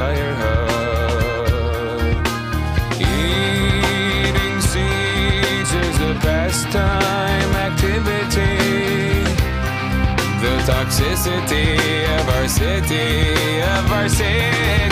[0.00, 1.90] tire hub.
[2.96, 8.56] Eating seeds is a pastime activity.
[10.44, 11.68] The toxicity
[12.16, 13.08] of our city,
[13.76, 14.89] of our city.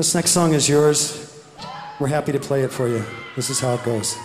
[0.00, 1.30] This next song is yours.
[2.00, 3.04] We're happy to play it for you.
[3.36, 4.16] This is how it goes.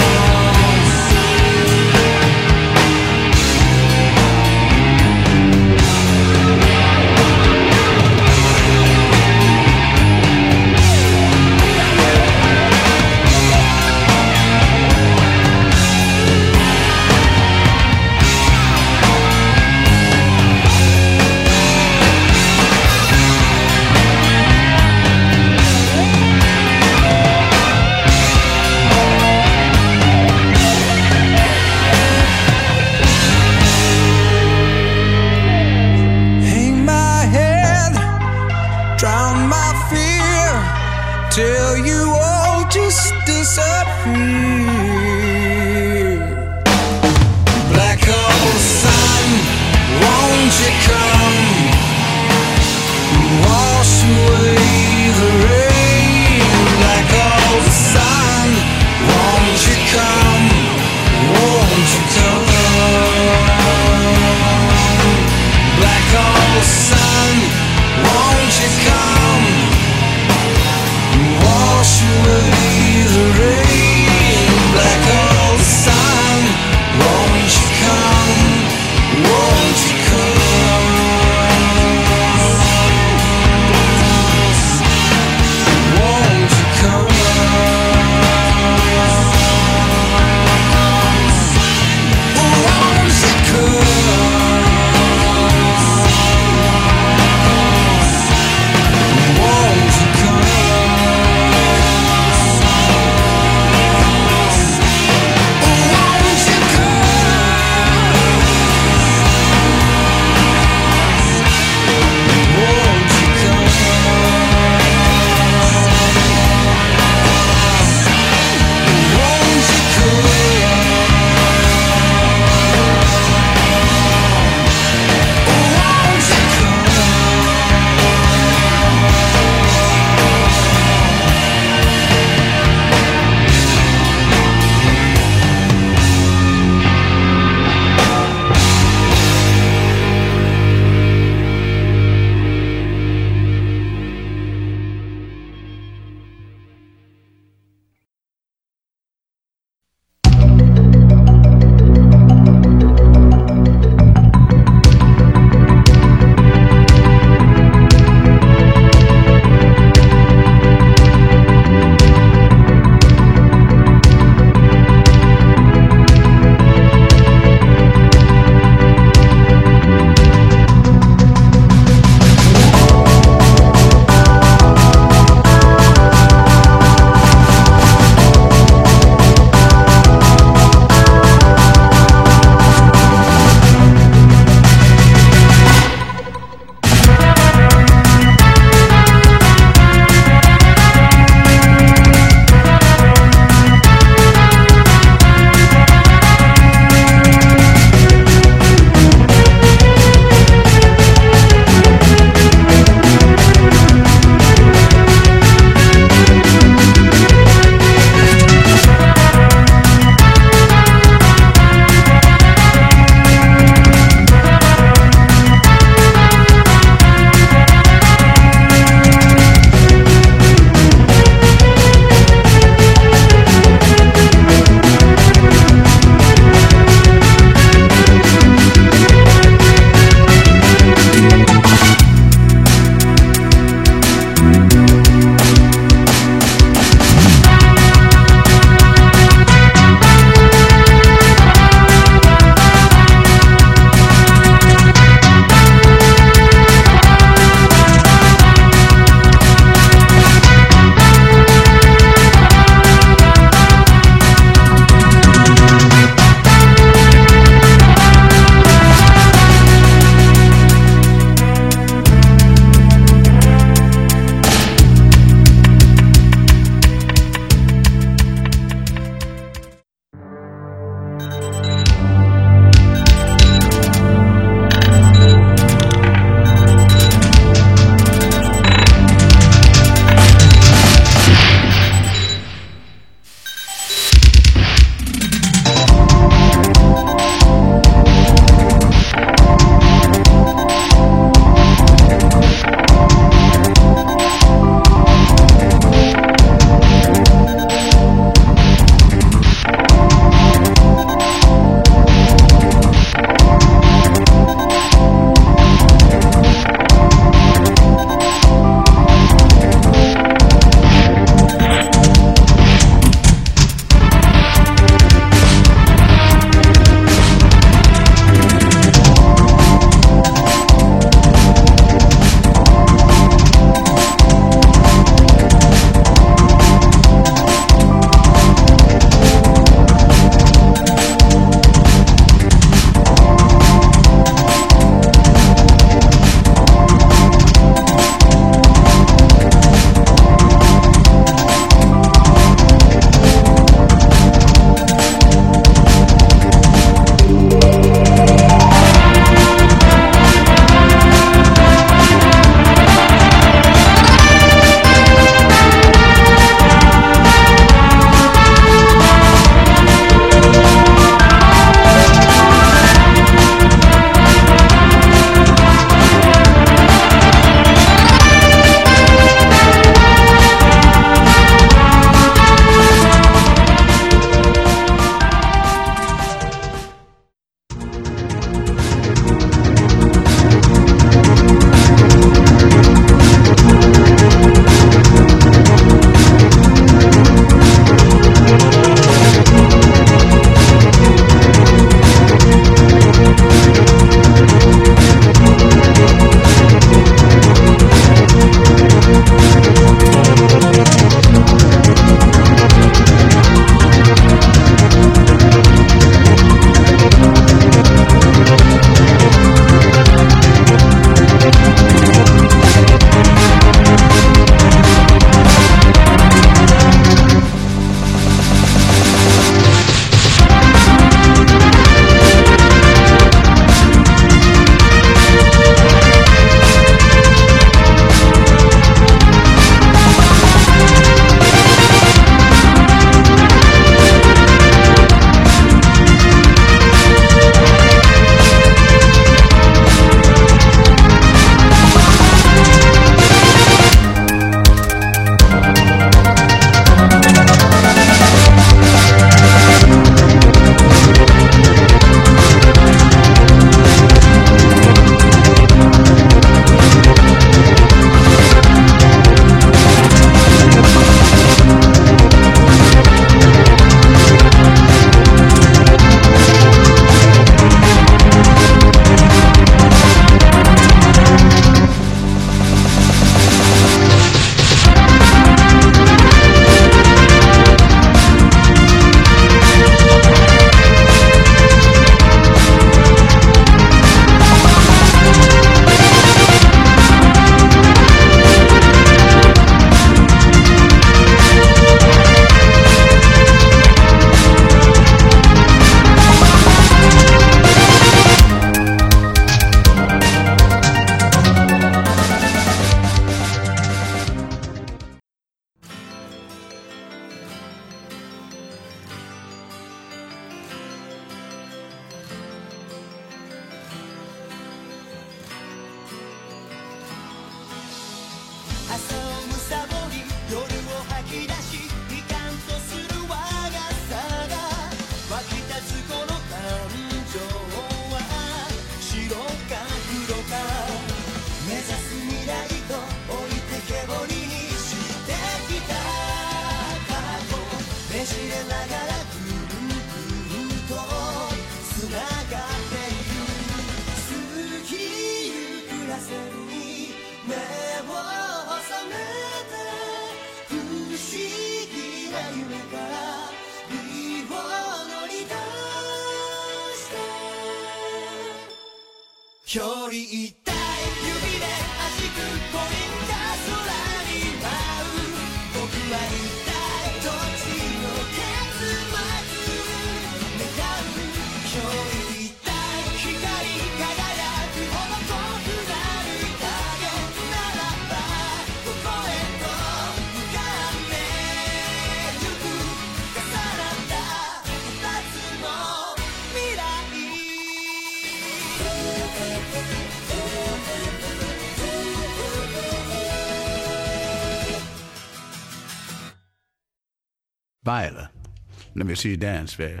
[598.96, 600.00] Let me see you dance, baby.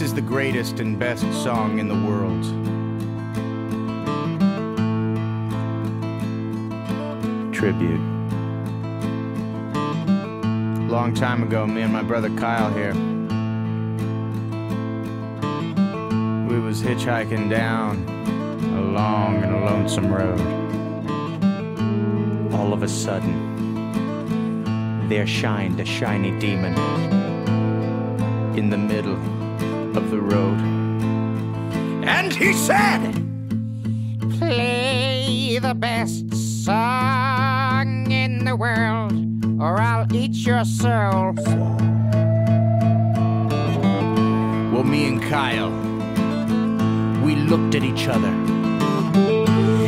[0.00, 2.42] This is the greatest and best song in the world.
[7.52, 8.00] Tribute.
[10.88, 12.94] Long time ago, me and my brother Kyle here.
[16.48, 18.02] We was hitchhiking down
[18.78, 20.40] a long and lonesome road.
[22.54, 23.36] All of a sudden,
[25.10, 26.72] there shined a shiny demon
[28.56, 29.09] in the middle
[32.40, 33.12] he said,
[34.38, 36.34] Play the best
[36.64, 39.12] song in the world,
[39.60, 41.34] or I'll eat your soul.
[44.72, 45.70] Well, me and Kyle,
[47.22, 48.34] we looked at each other.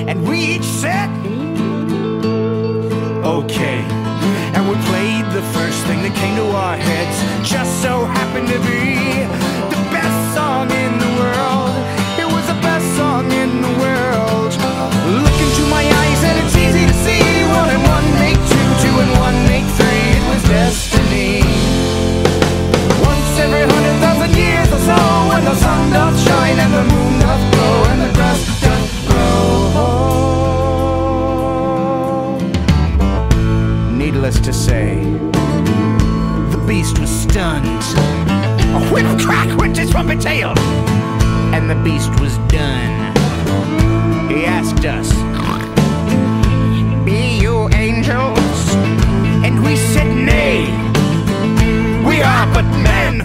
[0.06, 1.08] And we each said,
[3.24, 3.78] Okay.
[4.54, 7.48] And we played the first thing that came to our heads.
[7.48, 9.24] Just so happened to be
[9.74, 10.91] the best song in
[25.92, 29.52] doth shine and the moon doth glow and the grass doth grow.
[33.96, 35.04] Needless to say,
[36.50, 37.82] the beast was stunned.
[38.74, 40.54] A whip crack went his trumpet tail,
[41.54, 43.12] and the beast was done.
[44.30, 45.12] He asked us,
[47.04, 48.74] Be you angels?
[49.44, 50.64] And we said, Nay.
[52.06, 53.21] We are but men.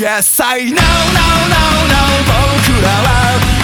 [0.00, 0.80] Yes I know know,
[1.52, 3.59] know, know 僕らは